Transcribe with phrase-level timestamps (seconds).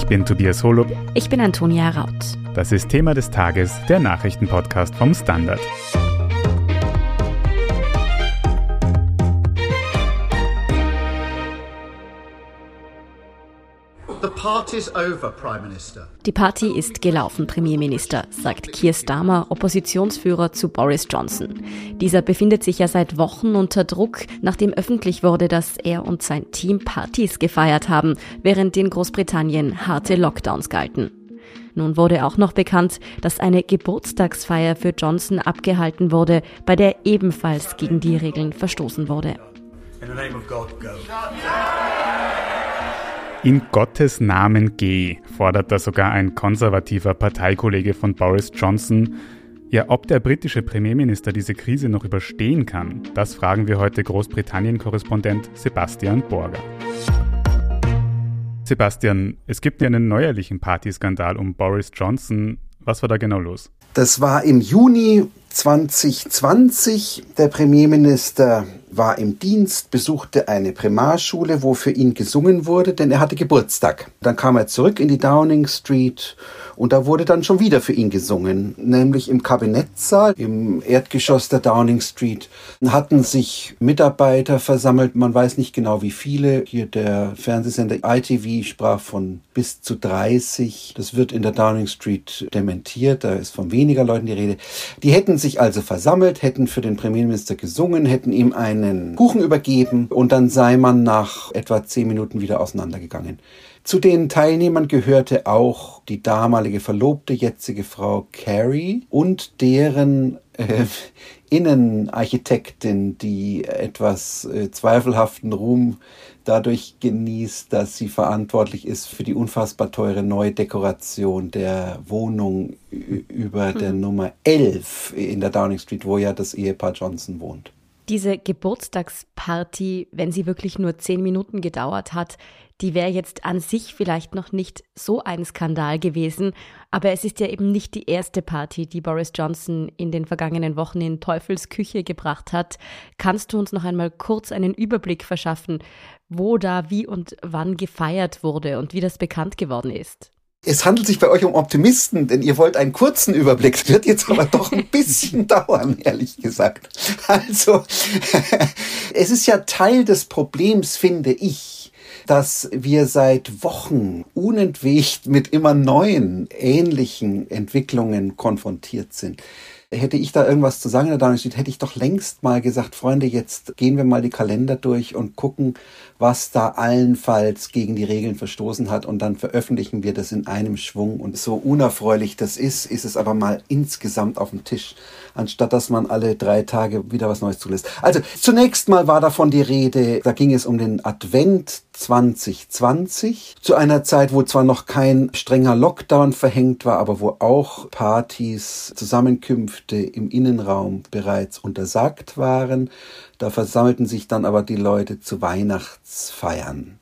[0.00, 0.90] Ich bin Tobias Holub.
[1.12, 2.38] Ich bin Antonia Raut.
[2.54, 5.60] Das ist Thema des Tages, der Nachrichtenpodcast vom Standard.
[16.26, 21.64] Die Party ist gelaufen, Premierminister, sagt Keir Starmer, Oppositionsführer zu Boris Johnson.
[21.94, 26.50] Dieser befindet sich ja seit Wochen unter Druck, nachdem öffentlich wurde, dass er und sein
[26.52, 31.10] Team Partys gefeiert haben, während in Großbritannien harte Lockdowns galten.
[31.74, 37.76] Nun wurde auch noch bekannt, dass eine Geburtstagsfeier für Johnson abgehalten wurde, bei der ebenfalls
[37.76, 39.36] gegen die Regeln verstoßen wurde.
[40.00, 40.88] In the name of God, go.
[43.42, 49.14] In Gottes Namen geh, fordert da sogar ein konservativer Parteikollege von Boris Johnson.
[49.70, 55.48] Ja, ob der britische Premierminister diese Krise noch überstehen kann, das fragen wir heute Großbritannien-Korrespondent
[55.54, 56.58] Sebastian Borger.
[58.64, 62.58] Sebastian, es gibt ja einen neuerlichen Partyskandal um Boris Johnson.
[62.80, 63.70] Was war da genau los?
[63.94, 67.24] Das war im Juni 2020.
[67.38, 73.20] Der Premierminister war im Dienst, besuchte eine Primarschule, wo für ihn gesungen wurde, denn er
[73.20, 74.10] hatte Geburtstag.
[74.20, 76.36] Dann kam er zurück in die Downing Street
[76.80, 81.60] und da wurde dann schon wieder für ihn gesungen, nämlich im Kabinettssaal im Erdgeschoss der
[81.60, 82.48] Downing Street.
[82.86, 86.64] Hatten sich Mitarbeiter versammelt, man weiß nicht genau wie viele.
[86.66, 90.94] Hier der Fernsehsender ITV sprach von bis zu 30.
[90.96, 94.56] Das wird in der Downing Street dementiert, da ist von weniger Leuten die Rede.
[95.02, 99.42] Die hätten sich also versammelt, hätten für den Premierminister gesungen, hätten ihm ein einen Kuchen
[99.42, 103.38] übergeben und dann sei man nach etwa zehn Minuten wieder auseinandergegangen.
[103.82, 110.84] Zu den Teilnehmern gehörte auch die damalige Verlobte, jetzige Frau Carrie und deren äh,
[111.50, 115.96] Innenarchitektin, die etwas äh, zweifelhaften Ruhm
[116.44, 123.92] dadurch genießt, dass sie verantwortlich ist für die unfassbar teure Neudekoration der Wohnung über der
[123.92, 124.00] mhm.
[124.00, 127.72] Nummer 11 in der Downing Street, wo ja das Ehepaar Johnson wohnt
[128.08, 132.38] diese Geburtstagsparty, wenn sie wirklich nur zehn Minuten gedauert hat,
[132.80, 136.52] die wäre jetzt an sich vielleicht noch nicht so ein Skandal gewesen,
[136.90, 140.76] aber es ist ja eben nicht die erste Party, die Boris Johnson in den vergangenen
[140.76, 142.78] Wochen in Teufels Küche gebracht hat.
[143.18, 145.82] Kannst du uns noch einmal kurz einen Überblick verschaffen,
[146.28, 150.32] wo da wie und wann gefeiert wurde und wie das bekannt geworden ist?
[150.62, 153.78] Es handelt sich bei euch um Optimisten, denn ihr wollt einen kurzen Überblick.
[153.78, 156.90] Das wird jetzt aber doch ein bisschen dauern, ehrlich gesagt.
[157.28, 157.84] Also,
[159.14, 161.79] es ist ja Teil des Problems, finde ich,
[162.30, 169.42] dass wir seit Wochen unentwegt mit immer neuen, ähnlichen Entwicklungen konfrontiert sind.
[169.90, 173.26] Hätte ich da irgendwas zu sagen, da steht, hätte ich doch längst mal gesagt, Freunde,
[173.26, 175.74] jetzt gehen wir mal die Kalender durch und gucken,
[176.20, 180.76] was da allenfalls gegen die Regeln verstoßen hat und dann veröffentlichen wir das in einem
[180.76, 181.18] Schwung.
[181.18, 184.94] Und so unerfreulich das ist, ist es aber mal insgesamt auf dem Tisch,
[185.34, 187.88] anstatt dass man alle drei Tage wieder was Neues zulässt.
[188.02, 193.74] Also zunächst mal war davon die Rede, da ging es um den Advent 2020, zu
[193.74, 199.96] einer Zeit, wo zwar noch kein strenger Lockdown verhängt war, aber wo auch Partys, Zusammenkünfte
[199.96, 202.90] im Innenraum bereits untersagt waren.
[203.38, 206.98] Da versammelten sich dann aber die Leute zu Weihnachtsfeiern.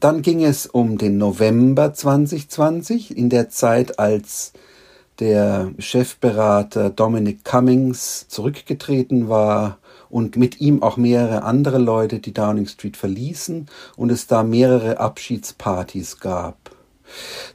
[0.00, 4.52] Dann ging es um den November 2020, in der Zeit, als
[5.18, 9.78] der Chefberater Dominic Cummings zurückgetreten war
[10.08, 13.66] und mit ihm auch mehrere andere Leute die Downing Street verließen
[13.96, 16.75] und es da mehrere Abschiedspartys gab.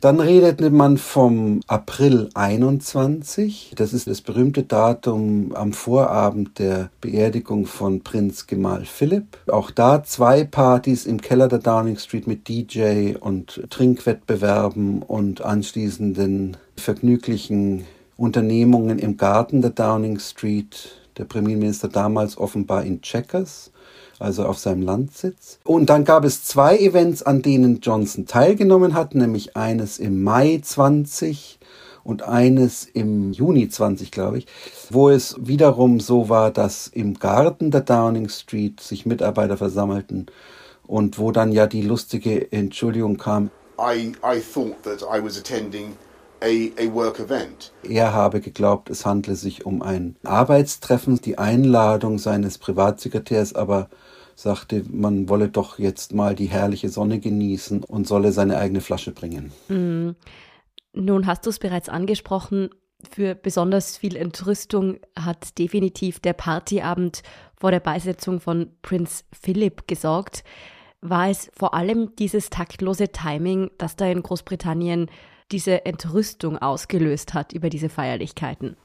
[0.02, 3.74] Dann redete man vom April 21.
[3.76, 9.38] Das ist das berühmte Datum am Vorabend der Beerdigung von Prinz Gemahl Philipp.
[9.48, 16.58] Auch da zwei Partys im Keller der Downing Street mit DJ und Trinkwettbewerben und anschließenden
[16.78, 17.86] vergnüglichen
[18.18, 23.71] Unternehmungen im Garten der Downing Street der Premierminister damals offenbar in Checkers,
[24.22, 25.60] also auf seinem Landsitz.
[25.64, 30.60] Und dann gab es zwei Events, an denen Johnson teilgenommen hat, nämlich eines im Mai
[30.64, 31.60] 20
[32.04, 34.48] und eines im Juni 20, glaube ich,
[34.90, 40.28] wo es wiederum so war, dass im Garten der Downing Street sich Mitarbeiter versammelten
[40.88, 43.50] und wo dann ja die lustige Entschuldigung kam.
[43.80, 45.96] I, I thought that I was attending
[46.42, 47.72] a, a work event.
[47.84, 53.90] Er habe geglaubt, es handle sich um ein Arbeitstreffen, die Einladung seines Privatsekretärs, aber
[54.36, 59.12] sagte, man wolle doch jetzt mal die herrliche Sonne genießen und solle seine eigene Flasche
[59.12, 59.52] bringen.
[59.70, 60.16] Mhm.
[60.94, 62.70] Nun hast du es bereits angesprochen,
[63.10, 67.24] für besonders viel Entrüstung hat definitiv der Partyabend
[67.60, 70.44] vor der Beisetzung von Prinz Philipp gesorgt.
[71.02, 75.10] War es vor allem dieses taktlose Timing, das da in Großbritannien
[75.52, 78.78] diese Entrüstung ausgelöst hat über diese Feierlichkeiten?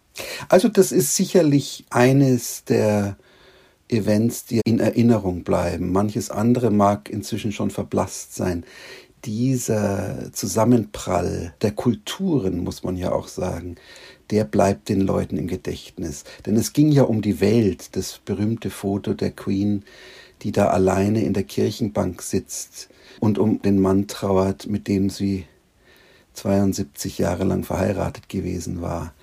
[0.49, 3.19] Also das ist sicherlich eines der
[3.89, 5.93] Events, die in Erinnerung bleiben.
[5.93, 8.65] Manches andere mag inzwischen schon verblasst sein.
[9.25, 13.77] Dieser Zusammenprall der Kulturen, muss man ja auch sagen,
[14.31, 16.25] der bleibt den Leuten im Gedächtnis.
[16.45, 19.85] Denn es ging ja um die Welt, das berühmte Foto der Queen,
[20.43, 22.89] die da alleine in der Kirchenbank sitzt
[23.21, 25.47] und um den Mann trauert, mit dem sie
[26.35, 29.15] 72 Jahre lang verheiratet gewesen war.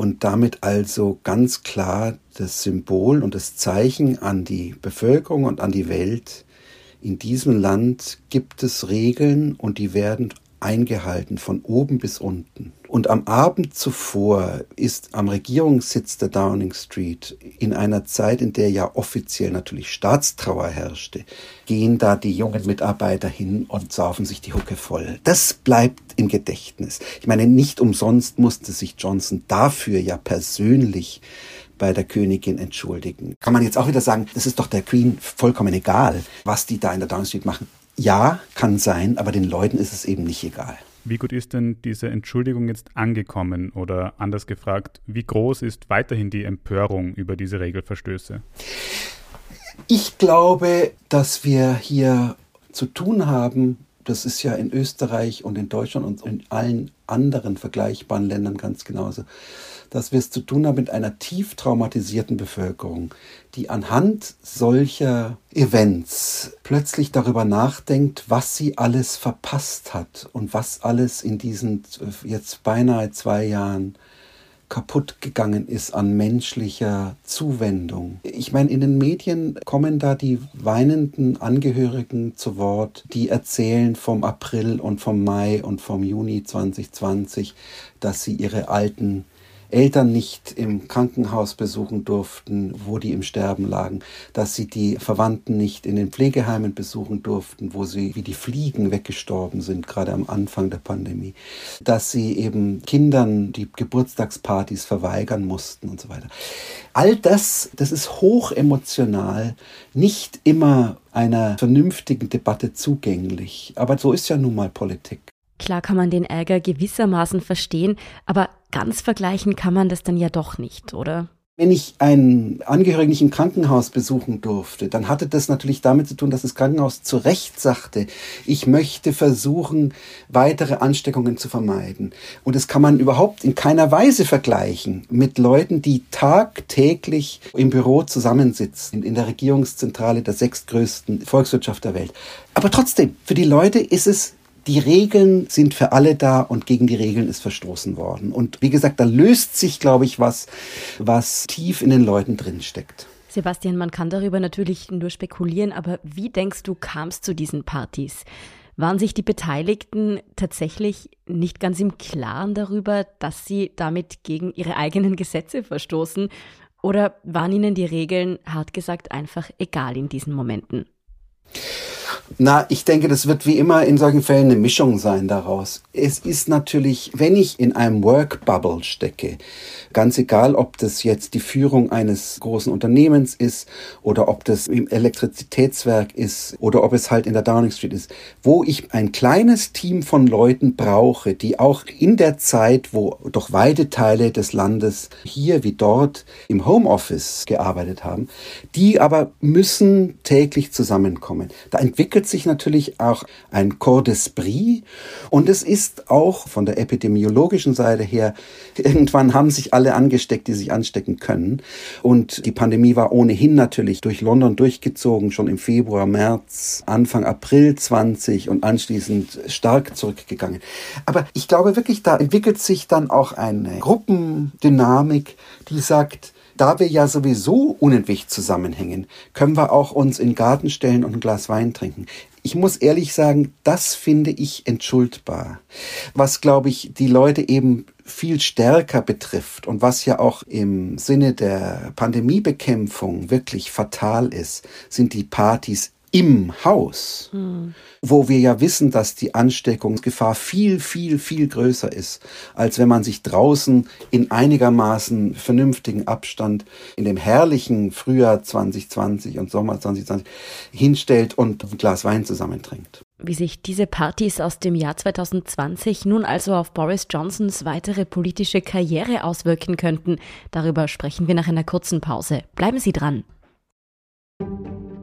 [0.00, 5.72] Und damit also ganz klar das Symbol und das Zeichen an die Bevölkerung und an
[5.72, 6.46] die Welt,
[7.02, 12.72] in diesem Land gibt es Regeln und die werden eingehalten, von oben bis unten.
[12.90, 18.68] Und am Abend zuvor ist am Regierungssitz der Downing Street in einer Zeit, in der
[18.72, 21.24] ja offiziell natürlich Staatstrauer herrschte,
[21.66, 25.20] gehen da die jungen Mitarbeiter hin und saufen sich die Hucke voll.
[25.22, 26.98] Das bleibt im Gedächtnis.
[27.20, 31.20] Ich meine, nicht umsonst musste sich Johnson dafür ja persönlich
[31.78, 33.36] bei der Königin entschuldigen.
[33.38, 36.80] Kann man jetzt auch wieder sagen, das ist doch der Queen vollkommen egal, was die
[36.80, 37.68] da in der Downing Street machen.
[37.96, 40.76] Ja, kann sein, aber den Leuten ist es eben nicht egal.
[41.04, 43.70] Wie gut ist denn diese Entschuldigung jetzt angekommen?
[43.70, 48.42] Oder anders gefragt, wie groß ist weiterhin die Empörung über diese Regelverstöße?
[49.86, 52.36] Ich glaube, dass wir hier
[52.72, 57.56] zu tun haben, das ist ja in Österreich und in Deutschland und in allen anderen
[57.56, 59.24] vergleichbaren Ländern ganz genauso,
[59.90, 63.12] dass wir es zu tun haben mit einer tief traumatisierten Bevölkerung,
[63.54, 71.22] die anhand solcher Events plötzlich darüber nachdenkt, was sie alles verpasst hat und was alles
[71.22, 71.82] in diesen
[72.24, 73.96] jetzt beinahe zwei Jahren
[74.70, 78.20] kaputt gegangen ist an menschlicher Zuwendung.
[78.22, 84.22] Ich meine, in den Medien kommen da die weinenden Angehörigen zu Wort, die erzählen vom
[84.22, 87.54] April und vom Mai und vom Juni 2020,
[87.98, 89.24] dass sie ihre alten
[89.72, 94.00] Eltern nicht im Krankenhaus besuchen durften, wo die im Sterben lagen,
[94.32, 98.90] dass sie die Verwandten nicht in den Pflegeheimen besuchen durften, wo sie wie die Fliegen
[98.90, 101.34] weggestorben sind, gerade am Anfang der Pandemie,
[101.80, 106.28] dass sie eben Kindern die Geburtstagspartys verweigern mussten und so weiter.
[106.92, 109.54] All das, das ist hoch emotional,
[109.94, 113.72] nicht immer einer vernünftigen Debatte zugänglich.
[113.76, 115.20] Aber so ist ja nun mal Politik.
[115.58, 120.28] Klar kann man den Ärger gewissermaßen verstehen, aber ganz vergleichen kann man das dann ja
[120.28, 121.28] doch nicht, oder?
[121.60, 126.14] Wenn ich einen Angehörigen nicht im Krankenhaus besuchen durfte, dann hatte das natürlich damit zu
[126.14, 128.06] tun, dass das Krankenhaus zu Recht sagte,
[128.46, 129.92] ich möchte versuchen,
[130.30, 132.12] weitere Ansteckungen zu vermeiden.
[132.44, 138.04] Und das kann man überhaupt in keiner Weise vergleichen mit Leuten, die tagtäglich im Büro
[138.04, 142.14] zusammensitzen, in der Regierungszentrale der sechstgrößten Volkswirtschaft der Welt.
[142.54, 144.32] Aber trotzdem, für die Leute ist es
[144.70, 148.30] die Regeln sind für alle da und gegen die Regeln ist verstoßen worden.
[148.30, 150.46] Und wie gesagt, da löst sich, glaube ich, was,
[151.00, 153.08] was tief in den Leuten drin steckt.
[153.28, 157.64] Sebastian, man kann darüber natürlich nur spekulieren, aber wie denkst du, kam es zu diesen
[157.64, 158.24] Partys?
[158.76, 164.76] Waren sich die Beteiligten tatsächlich nicht ganz im Klaren darüber, dass sie damit gegen ihre
[164.76, 166.28] eigenen Gesetze verstoßen?
[166.80, 170.86] Oder waren ihnen die Regeln, hart gesagt, einfach egal in diesen Momenten?
[172.38, 175.82] Na, ich denke, das wird wie immer in solchen Fällen eine Mischung sein daraus.
[175.92, 179.36] Es ist natürlich, wenn ich in einem Work Bubble stecke,
[179.92, 183.68] ganz egal, ob das jetzt die Führung eines großen Unternehmens ist
[184.02, 188.14] oder ob das im Elektrizitätswerk ist oder ob es halt in der Downing Street ist,
[188.42, 193.52] wo ich ein kleines Team von Leuten brauche, die auch in der Zeit, wo doch
[193.52, 198.28] weite Teile des Landes hier wie dort im Homeoffice gearbeitet haben,
[198.76, 201.48] die aber müssen täglich zusammenkommen.
[201.70, 204.82] Da entwickelt entwickelt sich natürlich auch ein Corps d'Esprit
[205.30, 208.34] und es ist auch von der epidemiologischen Seite her,
[208.76, 211.62] irgendwann haben sich alle angesteckt, die sich anstecken können
[212.02, 217.74] und die Pandemie war ohnehin natürlich durch London durchgezogen, schon im Februar, März, Anfang April
[217.74, 220.60] 20 und anschließend stark zurückgegangen.
[221.06, 225.36] Aber ich glaube wirklich, da entwickelt sich dann auch eine Gruppendynamik,
[225.70, 230.68] die sagt, da wir ja sowieso unentwegt zusammenhängen, können wir auch uns in den Garten
[230.68, 232.04] stellen und ein Glas Wein trinken.
[232.42, 235.60] Ich muss ehrlich sagen, das finde ich entschuldbar.
[236.14, 241.32] Was, glaube ich, die Leute eben viel stärker betrifft und was ja auch im Sinne
[241.32, 247.74] der Pandemiebekämpfung wirklich fatal ist, sind die Partys im Haus, hm.
[248.02, 252.20] wo wir ja wissen, dass die Ansteckungsgefahr viel, viel, viel größer ist,
[252.54, 256.64] als wenn man sich draußen in einigermaßen vernünftigen Abstand
[256.96, 260.26] in dem herrlichen Frühjahr 2020 und Sommer 2020
[260.72, 263.02] hinstellt und ein Glas Wein zusammentrinkt.
[263.22, 268.62] Wie sich diese Partys aus dem Jahr 2020 nun also auf Boris Johnsons weitere politische
[268.62, 270.16] Karriere auswirken könnten,
[270.50, 272.42] darüber sprechen wir nach einer kurzen Pause.
[272.54, 273.24] Bleiben Sie dran.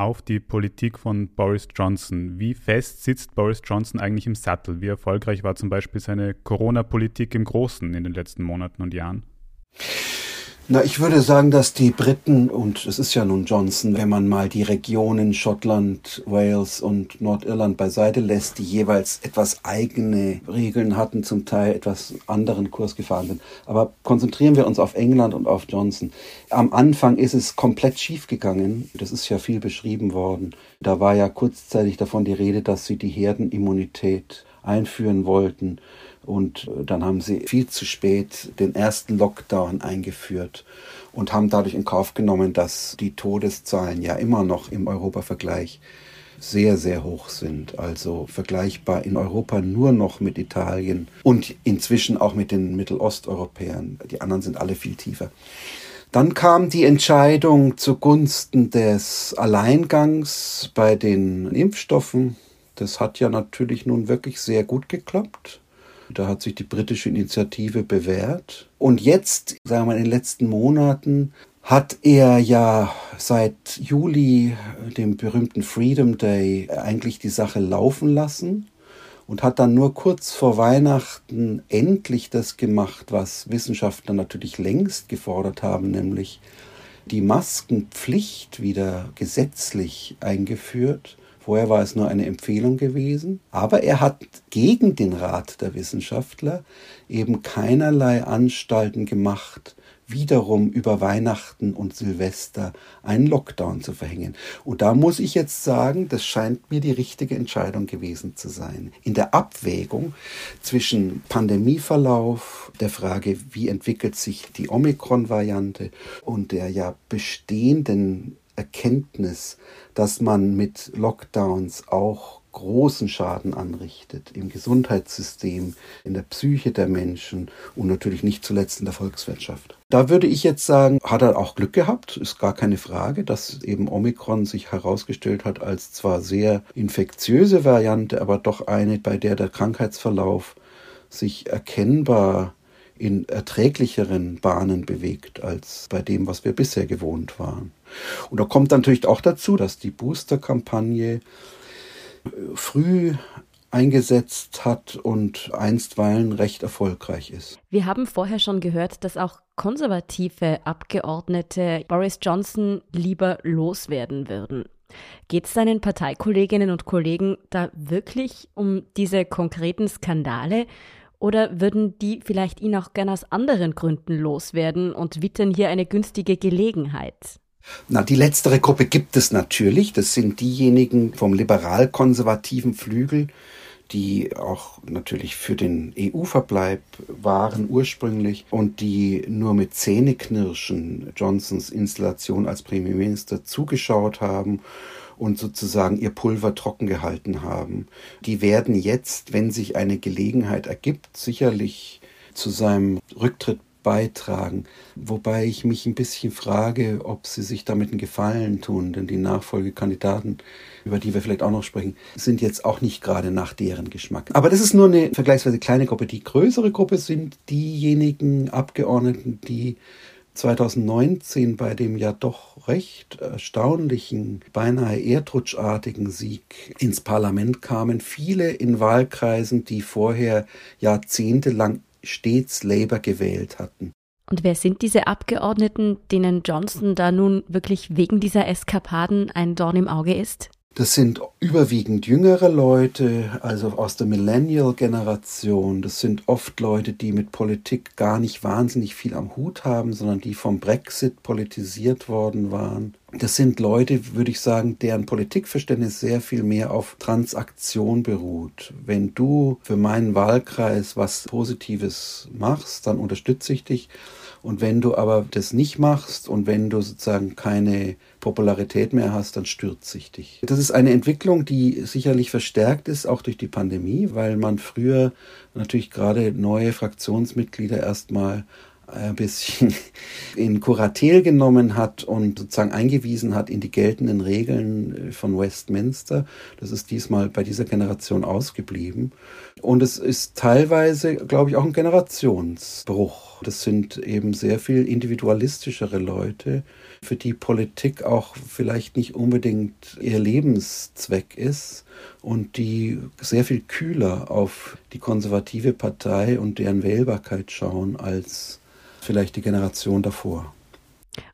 [0.00, 2.38] auf die Politik von Boris Johnson.
[2.38, 4.80] Wie fest sitzt Boris Johnson eigentlich im Sattel?
[4.80, 9.24] Wie erfolgreich war zum Beispiel seine Corona-Politik im Großen in den letzten Monaten und Jahren?
[10.68, 14.28] Na, ich würde sagen, dass die Briten, und es ist ja nun Johnson, wenn man
[14.28, 21.24] mal die Regionen Schottland, Wales und Nordirland beiseite lässt, die jeweils etwas eigene Regeln hatten,
[21.24, 23.42] zum Teil etwas anderen Kurs gefahren sind.
[23.66, 26.12] Aber konzentrieren wir uns auf England und auf Johnson.
[26.50, 28.90] Am Anfang ist es komplett schief gegangen.
[28.94, 30.54] Das ist ja viel beschrieben worden.
[30.80, 35.78] Da war ja kurzzeitig davon die Rede, dass sie die Herdenimmunität einführen wollten.
[36.24, 40.64] Und äh, dann haben sie viel zu spät den ersten Lockdown eingeführt
[41.12, 45.80] und haben dadurch in Kauf genommen, dass die Todeszahlen ja immer noch im Europavergleich
[46.38, 47.78] sehr, sehr hoch sind.
[47.78, 53.98] Also vergleichbar in Europa nur noch mit Italien und inzwischen auch mit den Mittelosteuropäern.
[54.10, 55.30] Die anderen sind alle viel tiefer.
[56.12, 62.36] Dann kam die Entscheidung zugunsten des Alleingangs bei den Impfstoffen.
[62.74, 65.60] Das hat ja natürlich nun wirklich sehr gut geklappt.
[66.12, 68.68] Da hat sich die britische Initiative bewährt.
[68.78, 74.56] Und jetzt, sagen wir mal, in den letzten Monaten hat er ja seit Juli,
[74.96, 78.68] dem berühmten Freedom Day, eigentlich die Sache laufen lassen
[79.26, 85.62] und hat dann nur kurz vor Weihnachten endlich das gemacht, was Wissenschaftler natürlich längst gefordert
[85.62, 86.40] haben, nämlich
[87.06, 93.40] die Maskenpflicht wieder gesetzlich eingeführt Vorher war es nur eine Empfehlung gewesen.
[93.50, 96.64] Aber er hat gegen den Rat der Wissenschaftler
[97.08, 99.74] eben keinerlei Anstalten gemacht,
[100.06, 104.34] wiederum über Weihnachten und Silvester einen Lockdown zu verhängen.
[104.64, 108.92] Und da muss ich jetzt sagen, das scheint mir die richtige Entscheidung gewesen zu sein.
[109.02, 110.14] In der Abwägung
[110.62, 115.90] zwischen Pandemieverlauf, der Frage, wie entwickelt sich die Omikron-Variante
[116.24, 119.56] und der ja bestehenden Erkenntnis,
[120.00, 127.50] dass man mit Lockdowns auch großen Schaden anrichtet im Gesundheitssystem, in der Psyche der Menschen
[127.76, 129.76] und natürlich nicht zuletzt in der Volkswirtschaft.
[129.90, 133.62] Da würde ich jetzt sagen, hat er auch Glück gehabt, ist gar keine Frage, dass
[133.62, 139.36] eben Omikron sich herausgestellt hat als zwar sehr infektiöse Variante, aber doch eine, bei der
[139.36, 140.56] der Krankheitsverlauf
[141.10, 142.54] sich erkennbar
[143.00, 147.72] in erträglicheren Bahnen bewegt als bei dem, was wir bisher gewohnt waren.
[148.30, 151.20] Und da kommt natürlich auch dazu, dass die Booster-Kampagne äh,
[152.54, 153.14] früh
[153.70, 157.58] eingesetzt hat und einstweilen recht erfolgreich ist.
[157.70, 164.64] Wir haben vorher schon gehört, dass auch konservative Abgeordnete Boris Johnson lieber loswerden würden.
[165.28, 170.66] Geht es seinen Parteikolleginnen und Kollegen da wirklich um diese konkreten Skandale
[171.20, 175.86] oder würden die vielleicht ihn auch gern aus anderen Gründen loswerden und wittern hier eine
[175.86, 177.38] günstige Gelegenheit?
[177.88, 179.92] Na, die letztere Gruppe gibt es natürlich.
[179.92, 183.28] Das sind diejenigen vom liberal-konservativen Flügel,
[183.92, 192.48] die auch natürlich für den EU-Verbleib waren ursprünglich und die nur mit Zähneknirschen Johnsons Installation
[192.48, 194.60] als Premierminister zugeschaut haben
[195.20, 197.86] und sozusagen ihr Pulver trocken gehalten haben.
[198.24, 202.00] Die werden jetzt, wenn sich eine Gelegenheit ergibt, sicherlich
[202.32, 204.64] zu seinem Rücktritt beitragen.
[204.94, 209.16] Wobei ich mich ein bisschen frage, ob sie sich damit einen Gefallen tun, denn die
[209.16, 210.38] Nachfolgekandidaten,
[210.84, 214.30] über die wir vielleicht auch noch sprechen, sind jetzt auch nicht gerade nach deren Geschmack.
[214.34, 216.06] Aber das ist nur eine vergleichsweise kleine Gruppe.
[216.06, 219.76] Die größere Gruppe sind diejenigen Abgeordneten, die
[220.34, 228.00] 2019 bei dem ja doch recht erstaunlichen, beinahe erdrutschartigen Sieg ins Parlament kamen.
[228.00, 230.46] Viele in Wahlkreisen, die vorher
[230.78, 233.92] jahrzehntelang stets Labour gewählt hatten.
[234.30, 239.76] Und wer sind diese Abgeordneten, denen Johnson da nun wirklich wegen dieser Eskapaden ein Dorn
[239.76, 240.50] im Auge ist?
[240.76, 245.82] Das sind überwiegend jüngere Leute, also aus der Millennial-Generation.
[245.82, 250.20] Das sind oft Leute, die mit Politik gar nicht wahnsinnig viel am Hut haben, sondern
[250.20, 252.94] die vom Brexit politisiert worden waren.
[253.12, 258.72] Das sind Leute, würde ich sagen, deren Politikverständnis sehr viel mehr auf Transaktion beruht.
[258.86, 263.88] Wenn du für meinen Wahlkreis was Positives machst, dann unterstütze ich dich.
[264.42, 269.36] Und wenn du aber das nicht machst und wenn du sozusagen keine Popularität mehr hast,
[269.36, 270.40] dann stürzt sich dich.
[270.44, 275.12] Das ist eine Entwicklung, die sicherlich verstärkt ist, auch durch die Pandemie, weil man früher
[275.54, 278.44] natürlich gerade neue Fraktionsmitglieder erstmal
[278.92, 279.74] ein bisschen
[280.36, 286.24] in Kuratel genommen hat und sozusagen eingewiesen hat in die geltenden Regeln von Westminster.
[286.58, 289.12] Das ist diesmal bei dieser Generation ausgeblieben.
[289.62, 293.29] Und es ist teilweise, glaube ich, auch ein Generationsbruch.
[293.42, 296.62] Das sind eben sehr viel individualistischere Leute,
[297.02, 301.84] für die Politik auch vielleicht nicht unbedingt ihr Lebenszweck ist
[302.20, 308.60] und die sehr viel kühler auf die konservative Partei und deren Wählbarkeit schauen als
[309.00, 310.54] vielleicht die Generation davor.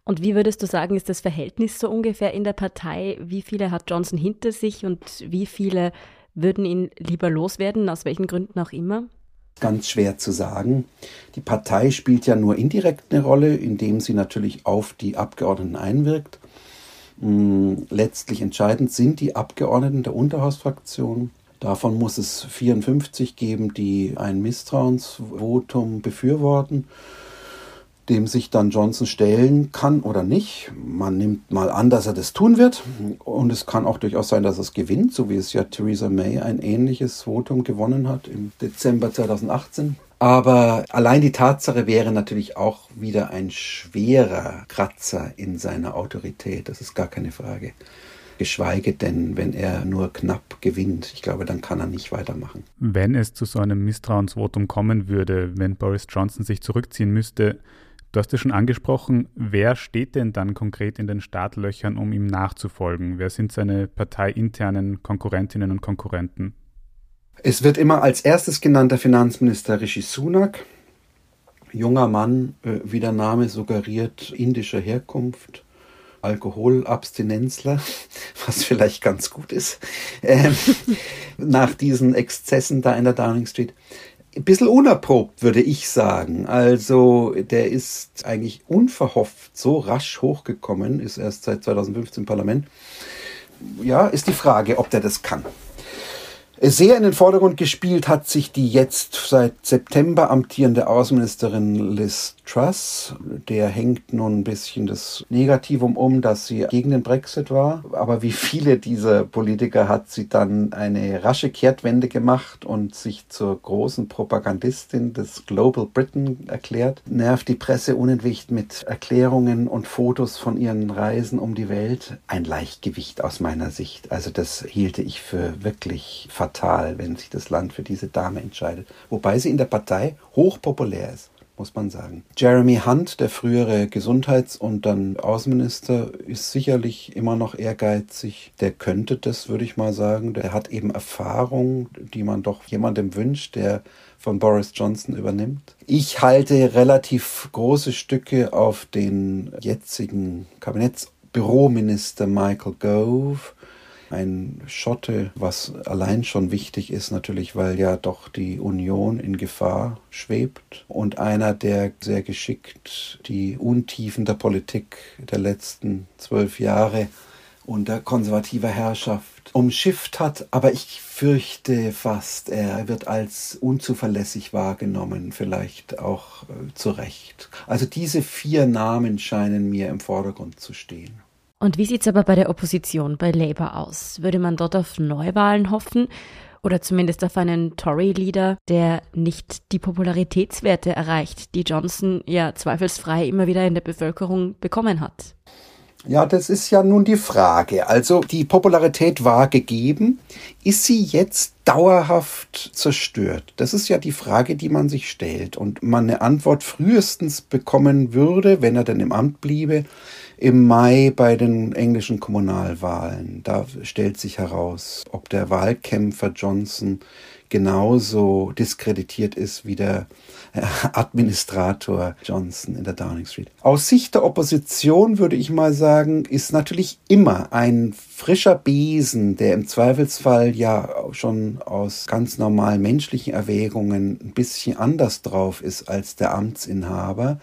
[0.04, 3.18] Und wie würdest du sagen, ist das Verhältnis so ungefähr in der Partei?
[3.20, 5.92] Wie viele hat Johnson hinter sich und wie viele
[6.34, 9.04] würden ihn lieber loswerden, aus welchen Gründen auch immer?
[9.58, 10.84] Ganz schwer zu sagen.
[11.34, 16.38] Die Partei spielt ja nur indirekt eine Rolle, indem sie natürlich auf die Abgeordneten einwirkt.
[17.20, 21.30] Hm, letztlich entscheidend sind die Abgeordneten der Unterhausfraktion.
[21.60, 26.84] Davon muss es 54 geben, die ein Misstrauensvotum befürworten
[28.08, 30.70] dem sich dann Johnson stellen kann oder nicht.
[30.76, 32.84] Man nimmt mal an, dass er das tun wird.
[33.18, 36.08] Und es kann auch durchaus sein, dass er es gewinnt, so wie es ja Theresa
[36.08, 39.96] May ein ähnliches Votum gewonnen hat im Dezember 2018.
[40.18, 46.68] Aber allein die Tatsache wäre natürlich auch wieder ein schwerer Kratzer in seiner Autorität.
[46.68, 47.72] Das ist gar keine Frage.
[48.38, 51.10] Geschweige denn, wenn er nur knapp gewinnt.
[51.14, 52.64] Ich glaube, dann kann er nicht weitermachen.
[52.78, 57.58] Wenn es zu so einem Misstrauensvotum kommen würde, wenn Boris Johnson sich zurückziehen müsste,
[58.16, 62.24] Du hast es schon angesprochen, wer steht denn dann konkret in den Startlöchern, um ihm
[62.24, 63.18] nachzufolgen?
[63.18, 66.54] Wer sind seine parteiinternen Konkurrentinnen und Konkurrenten?
[67.42, 70.64] Es wird immer als erstes genannt der Finanzminister Rishi Sunak,
[71.72, 75.62] junger Mann, äh, wie der Name suggeriert, indischer Herkunft,
[76.22, 77.82] Alkoholabstinenzler,
[78.46, 79.78] was vielleicht ganz gut ist,
[80.22, 80.56] ähm,
[81.36, 83.74] nach diesen Exzessen da in der Downing Street
[84.36, 86.46] ein bisschen unerprobt, würde ich sagen.
[86.46, 92.66] Also der ist eigentlich unverhofft so rasch hochgekommen, ist erst seit 2015 im Parlament.
[93.82, 95.44] Ja, ist die Frage, ob der das kann.
[96.60, 103.14] Sehr in den Vordergrund gespielt hat sich die jetzt seit September amtierende Außenministerin Liz Truss.
[103.48, 107.84] Der hängt nun ein bisschen das Negativum um, dass sie gegen den Brexit war.
[107.92, 113.60] Aber wie viele dieser Politiker hat sie dann eine rasche Kehrtwende gemacht und sich zur
[113.60, 117.02] großen Propagandistin des Global Britain erklärt.
[117.06, 122.16] Nervt die Presse unentwegt mit Erklärungen und Fotos von ihren Reisen um die Welt.
[122.26, 124.12] Ein Leichtgewicht aus meiner Sicht.
[124.12, 128.86] Also das hielte ich für wirklich fatal, wenn sich das Land für diese Dame entscheidet.
[129.10, 132.24] Wobei sie in der Partei hochpopulär ist muss man sagen.
[132.36, 138.52] Jeremy Hunt, der frühere Gesundheits- und dann Außenminister, ist sicherlich immer noch ehrgeizig.
[138.60, 140.34] Der könnte das, würde ich mal sagen.
[140.34, 143.82] Der hat eben Erfahrung, die man doch jemandem wünscht, der
[144.18, 145.76] von Boris Johnson übernimmt.
[145.86, 153.55] Ich halte relativ große Stücke auf den jetzigen Kabinettsbürominister Michael Gove
[154.10, 159.98] ein Schotte, was allein schon wichtig ist natürlich, weil ja doch die Union in Gefahr
[160.10, 167.08] schwebt und einer, der sehr geschickt die Untiefen der Politik der letzten zwölf Jahre
[167.66, 175.98] unter konservativer Herrschaft umschifft hat, aber ich fürchte fast, er wird als unzuverlässig wahrgenommen, vielleicht
[175.98, 177.48] auch äh, zu Recht.
[177.66, 181.25] Also diese vier Namen scheinen mir im Vordergrund zu stehen.
[181.58, 184.20] Und wie sieht es aber bei der Opposition, bei Labour aus?
[184.20, 186.08] Würde man dort auf Neuwahlen hoffen?
[186.62, 193.46] Oder zumindest auf einen Tory-Leader, der nicht die Popularitätswerte erreicht, die Johnson ja zweifelsfrei immer
[193.46, 195.34] wieder in der Bevölkerung bekommen hat?
[196.08, 197.88] Ja, das ist ja nun die Frage.
[197.88, 200.20] Also die Popularität war gegeben.
[200.62, 203.54] Ist sie jetzt dauerhaft zerstört?
[203.56, 205.56] Das ist ja die Frage, die man sich stellt.
[205.56, 209.84] Und man eine Antwort frühestens bekommen würde, wenn er denn im Amt bliebe,
[210.38, 213.40] im Mai bei den englischen Kommunalwahlen.
[213.44, 217.00] Da stellt sich heraus, ob der Wahlkämpfer Johnson
[217.48, 220.06] genauso diskreditiert ist wie der
[220.92, 223.50] Administrator Johnson in der Downing Street.
[223.60, 229.54] Aus Sicht der Opposition würde ich mal sagen, ist natürlich immer ein frischer Besen, der
[229.54, 236.16] im Zweifelsfall ja schon aus ganz normalen menschlichen Erwägungen ein bisschen anders drauf ist als
[236.16, 237.38] der Amtsinhaber,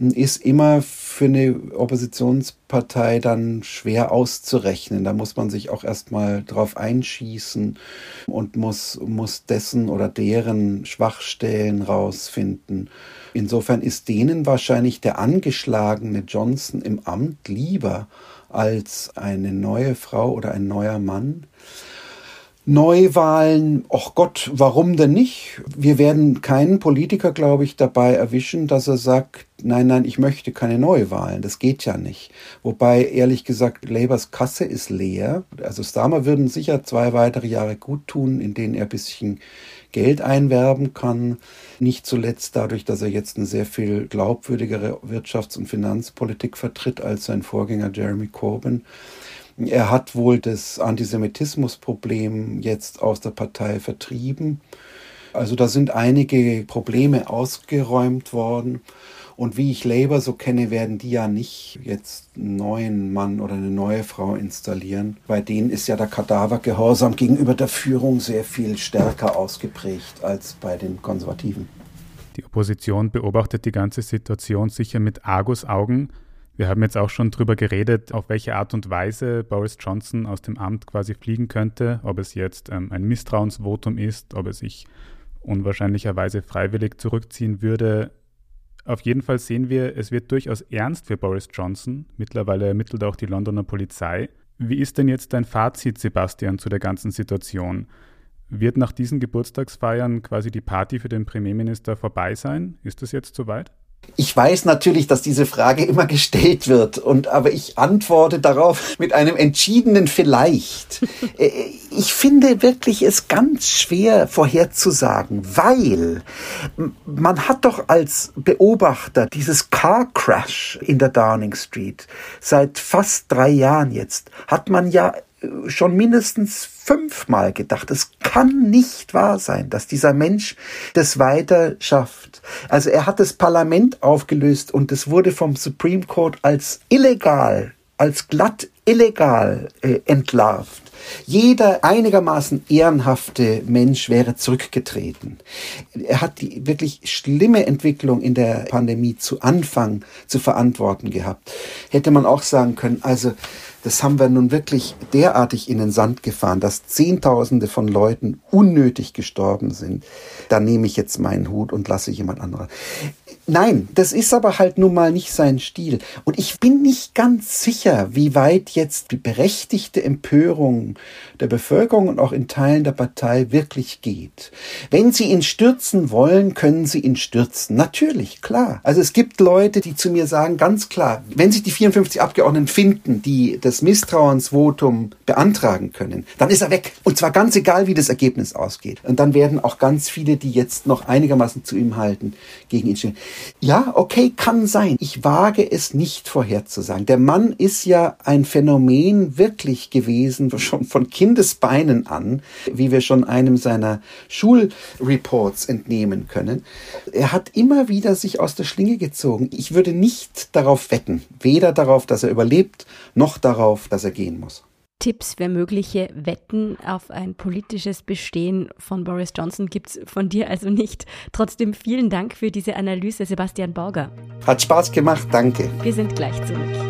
[0.00, 5.04] ist immer für eine Oppositionspartei dann schwer auszurechnen.
[5.04, 7.78] Da muss man sich auch erstmal drauf einschießen
[8.26, 12.88] und muss, muss dessen oder deren Schwachstellen rausfinden.
[13.34, 18.08] Insofern ist denen wahrscheinlich der angeschlagene Johnson im Amt lieber
[18.48, 21.46] als eine neue Frau oder ein neuer Mann.
[22.70, 25.60] Neuwahlen, ach Gott, warum denn nicht?
[25.76, 30.52] Wir werden keinen Politiker, glaube ich, dabei erwischen, dass er sagt, nein, nein, ich möchte
[30.52, 31.42] keine Neuwahlen.
[31.42, 32.30] Das geht ja nicht.
[32.62, 35.42] Wobei, ehrlich gesagt, Labours Kasse ist leer.
[35.60, 39.40] Also Starmer würden sicher zwei weitere Jahre gut tun, in denen er ein bisschen
[39.90, 41.38] Geld einwerben kann.
[41.80, 47.24] Nicht zuletzt dadurch, dass er jetzt eine sehr viel glaubwürdigere Wirtschafts- und Finanzpolitik vertritt als
[47.24, 48.84] sein Vorgänger Jeremy Corbyn.
[49.66, 54.60] Er hat wohl das Antisemitismusproblem jetzt aus der Partei vertrieben.
[55.32, 58.80] Also da sind einige Probleme ausgeräumt worden.
[59.36, 63.54] Und wie ich Labour so kenne, werden die ja nicht jetzt einen neuen Mann oder
[63.54, 65.16] eine neue Frau installieren.
[65.26, 70.76] Bei denen ist ja der Kadavergehorsam gegenüber der Führung sehr viel stärker ausgeprägt als bei
[70.76, 71.68] den Konservativen.
[72.36, 76.10] Die Opposition beobachtet die ganze Situation sicher mit Argusaugen.
[76.60, 80.42] Wir haben jetzt auch schon darüber geredet, auf welche Art und Weise Boris Johnson aus
[80.42, 84.86] dem Amt quasi fliegen könnte, ob es jetzt ähm, ein Misstrauensvotum ist, ob er sich
[85.40, 88.10] unwahrscheinlicherweise freiwillig zurückziehen würde.
[88.84, 92.04] Auf jeden Fall sehen wir, es wird durchaus ernst für Boris Johnson.
[92.18, 94.28] Mittlerweile ermittelt auch die Londoner Polizei.
[94.58, 97.86] Wie ist denn jetzt dein Fazit, Sebastian, zu der ganzen Situation?
[98.50, 102.76] Wird nach diesen Geburtstagsfeiern quasi die Party für den Premierminister vorbei sein?
[102.82, 103.72] Ist das jetzt soweit?
[104.16, 109.14] Ich weiß natürlich, dass diese Frage immer gestellt wird und aber ich antworte darauf mit
[109.14, 111.02] einem entschiedenen vielleicht.
[111.38, 111.50] Äh,
[111.90, 116.22] ich finde wirklich es ganz schwer vorherzusagen, weil
[117.06, 122.06] man hat doch als Beobachter dieses Car Crash in der Downing Street
[122.40, 125.14] seit fast drei Jahren jetzt hat man ja
[125.66, 130.56] schon mindestens fünfmal gedacht, es kann nicht wahr sein, dass dieser Mensch
[130.94, 132.42] das weiter schafft.
[132.68, 138.28] Also er hat das Parlament aufgelöst und es wurde vom Supreme Court als illegal, als
[138.28, 140.82] glatt illegal äh, entlarvt.
[141.26, 145.38] Jeder einigermaßen ehrenhafte Mensch wäre zurückgetreten.
[146.06, 151.52] Er hat die wirklich schlimme Entwicklung in der Pandemie zu Anfang zu verantworten gehabt.
[151.90, 153.32] Hätte man auch sagen können, also
[153.82, 159.14] das haben wir nun wirklich derartig in den Sand gefahren, dass Zehntausende von Leuten unnötig
[159.14, 160.04] gestorben sind.
[160.50, 162.68] Da nehme ich jetzt meinen Hut und lasse jemand anderen.
[163.46, 165.98] Nein, das ist aber halt nun mal nicht sein Stil.
[166.24, 170.94] Und ich bin nicht ganz sicher, wie weit jetzt die berechtigte Empörung
[171.40, 174.52] der Bevölkerung und auch in Teilen der Partei wirklich geht.
[174.90, 177.76] Wenn sie ihn stürzen wollen, können sie ihn stürzen.
[177.76, 178.80] Natürlich, klar.
[178.82, 182.66] Also es gibt Leute, die zu mir sagen, ganz klar, wenn sich die 54 Abgeordneten
[182.66, 186.92] finden, die das Misstrauensvotum beantragen können, dann ist er weg.
[187.04, 189.00] Und zwar ganz egal, wie das Ergebnis ausgeht.
[189.04, 192.34] Und dann werden auch ganz viele, die jetzt noch einigermaßen zu ihm halten,
[192.68, 193.16] gegen ihn stehen.
[193.60, 194.96] Ja, okay, kann sein.
[195.00, 197.06] Ich wage es nicht vorherzusagen.
[197.06, 203.24] Der Mann ist ja ein Phänomen wirklich gewesen, schon von Kindesbeinen an, wie wir schon
[203.24, 206.62] einem seiner Schulreports entnehmen können.
[207.10, 209.48] Er hat immer wieder sich aus der Schlinge gezogen.
[209.50, 214.38] Ich würde nicht darauf wetten, weder darauf, dass er überlebt, noch darauf, dass er gehen
[214.38, 214.62] muss.
[214.98, 220.50] Tipps für mögliche Wetten auf ein politisches Bestehen von Boris Johnson gibt es von dir
[220.50, 221.06] also nicht.
[221.32, 224.12] Trotzdem vielen Dank für diese Analyse, Sebastian Borger.
[224.46, 225.70] Hat Spaß gemacht, danke.
[225.82, 226.89] Wir sind gleich zurück.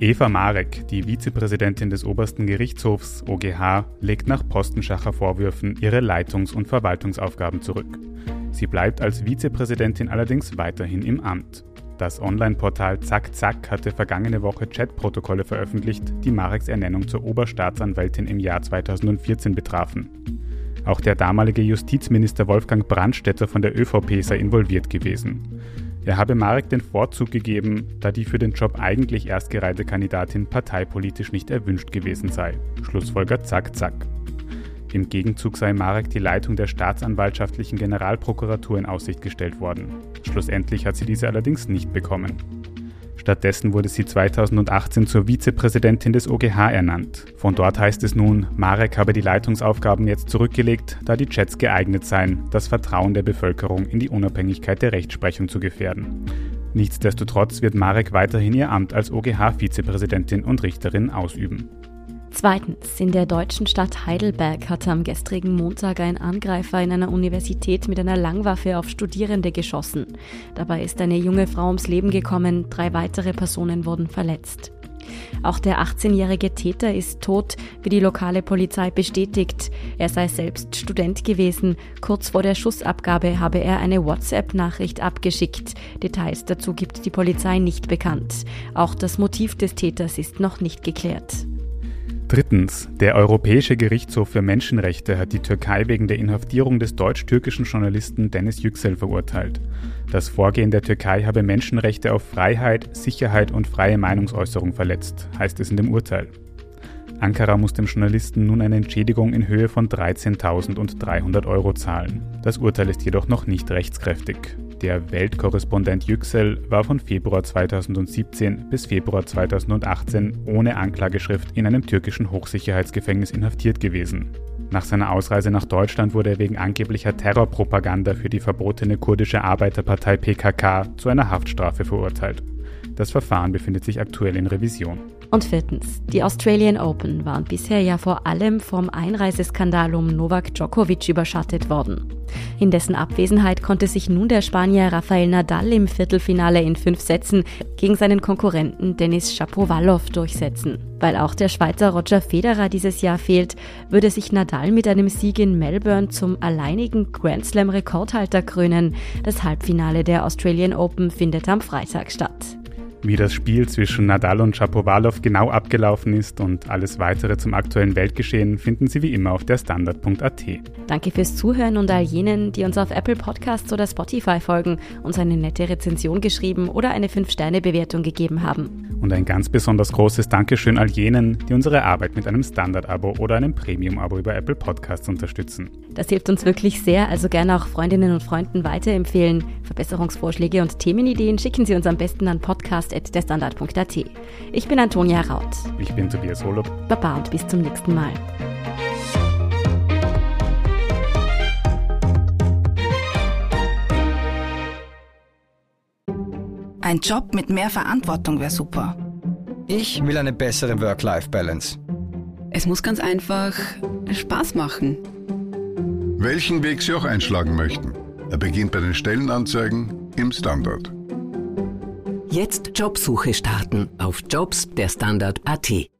[0.00, 6.66] Eva Marek, die Vizepräsidentin des obersten Gerichtshofs OGH, legt nach Postenschacher Vorwürfen ihre Leitungs- und
[6.66, 7.98] Verwaltungsaufgaben zurück.
[8.50, 11.64] Sie bleibt als Vizepräsidentin allerdings weiterhin im Amt.
[11.96, 18.40] Das Online-Portal Zack Zack hatte vergangene Woche Chatprotokolle veröffentlicht, die Mareks Ernennung zur Oberstaatsanwältin im
[18.40, 20.10] Jahr 2014 betrafen.
[20.84, 25.60] Auch der damalige Justizminister Wolfgang Brandstätter von der ÖVP sei involviert gewesen.
[26.06, 31.32] Er habe Marek den Vorzug gegeben, da die für den Job eigentlich erstgereihte Kandidatin parteipolitisch
[31.32, 32.58] nicht erwünscht gewesen sei.
[32.82, 33.94] Schlussfolger zack zack.
[34.92, 39.86] Im Gegenzug sei Marek die Leitung der staatsanwaltschaftlichen Generalprokuratur in Aussicht gestellt worden.
[40.22, 42.63] Schlussendlich hat sie diese allerdings nicht bekommen.
[43.24, 47.24] Stattdessen wurde sie 2018 zur Vizepräsidentin des OGH ernannt.
[47.38, 52.04] Von dort heißt es nun, Marek habe die Leitungsaufgaben jetzt zurückgelegt, da die Chats geeignet
[52.04, 56.26] seien, das Vertrauen der Bevölkerung in die Unabhängigkeit der Rechtsprechung zu gefährden.
[56.74, 61.70] Nichtsdestotrotz wird Marek weiterhin ihr Amt als OGH-Vizepräsidentin und Richterin ausüben.
[62.36, 67.86] Zweitens, in der deutschen Stadt Heidelberg hatte am gestrigen Montag ein Angreifer in einer Universität
[67.86, 70.18] mit einer Langwaffe auf Studierende geschossen.
[70.56, 74.72] Dabei ist eine junge Frau ums Leben gekommen, drei weitere Personen wurden verletzt.
[75.44, 79.70] Auch der 18-jährige Täter ist tot, wie die lokale Polizei bestätigt.
[79.98, 81.76] Er sei selbst Student gewesen.
[82.00, 85.74] Kurz vor der Schussabgabe habe er eine WhatsApp-Nachricht abgeschickt.
[86.02, 88.44] Details dazu gibt die Polizei nicht bekannt.
[88.74, 91.46] Auch das Motiv des Täters ist noch nicht geklärt.
[92.34, 92.88] Drittens.
[92.98, 98.60] Der Europäische Gerichtshof für Menschenrechte hat die Türkei wegen der Inhaftierung des deutsch-türkischen Journalisten Dennis
[98.60, 99.60] Yüksel verurteilt.
[100.10, 105.70] Das Vorgehen der Türkei habe Menschenrechte auf Freiheit, Sicherheit und freie Meinungsäußerung verletzt, heißt es
[105.70, 106.26] in dem Urteil.
[107.20, 112.20] Ankara muss dem Journalisten nun eine Entschädigung in Höhe von 13.300 Euro zahlen.
[112.42, 114.56] Das Urteil ist jedoch noch nicht rechtskräftig.
[114.84, 122.30] Der Weltkorrespondent Yüksel war von Februar 2017 bis Februar 2018 ohne Anklageschrift in einem türkischen
[122.30, 124.28] Hochsicherheitsgefängnis inhaftiert gewesen.
[124.70, 130.18] Nach seiner Ausreise nach Deutschland wurde er wegen angeblicher Terrorpropaganda für die verbotene kurdische Arbeiterpartei
[130.18, 132.42] PKK zu einer Haftstrafe verurteilt.
[132.94, 134.98] Das Verfahren befindet sich aktuell in Revision.
[135.34, 141.08] Und viertens, die Australian Open waren bisher ja vor allem vom Einreiseskandal um Novak Djokovic
[141.08, 142.14] überschattet worden.
[142.60, 147.42] In dessen Abwesenheit konnte sich nun der Spanier Rafael Nadal im Viertelfinale in fünf Sätzen
[147.76, 150.78] gegen seinen Konkurrenten Denis Shapovalov durchsetzen.
[151.00, 153.56] Weil auch der Schweizer Roger Federer dieses Jahr fehlt,
[153.90, 158.94] würde sich Nadal mit einem Sieg in Melbourne zum alleinigen Grand Slam Rekordhalter krönen.
[159.24, 162.56] Das Halbfinale der Australian Open findet am Freitag statt.
[163.06, 167.96] Wie das Spiel zwischen Nadal und Shapovalov genau abgelaufen ist und alles weitere zum aktuellen
[167.96, 170.44] Weltgeschehen finden Sie wie immer auf der Standard.at.
[170.86, 175.18] Danke fürs Zuhören und all jenen, die uns auf Apple Podcasts oder Spotify folgen, uns
[175.18, 178.96] eine nette Rezension geschrieben oder eine 5-Sterne-Bewertung gegeben haben.
[179.02, 183.36] Und ein ganz besonders großes Dankeschön all jenen, die unsere Arbeit mit einem Standard-Abo oder
[183.36, 185.68] einem Premium-Abo über Apple Podcasts unterstützen.
[185.92, 189.44] Das hilft uns wirklich sehr, also gerne auch Freundinnen und Freunden weiterempfehlen.
[189.64, 192.40] Verbesserungsvorschläge und Themenideen schicken Sie uns am besten an
[192.94, 193.96] podcast.derstandard.at.
[194.52, 195.54] Ich bin Antonia Raut.
[195.78, 196.70] Ich bin Tobias Holub.
[196.88, 198.12] Baba und bis zum nächsten Mal.
[206.80, 208.96] Ein Job mit mehr Verantwortung wäre super.
[209.66, 211.78] Ich will eine bessere Work-Life-Balance.
[212.50, 213.54] Es muss ganz einfach
[214.12, 214.98] Spaß machen.
[216.18, 217.94] Welchen Weg Sie auch einschlagen möchten.
[218.30, 220.92] Er beginnt bei den Stellenanzeigen im Standard.
[222.34, 225.93] Jetzt Jobsuche starten auf Jobs der Standard.at.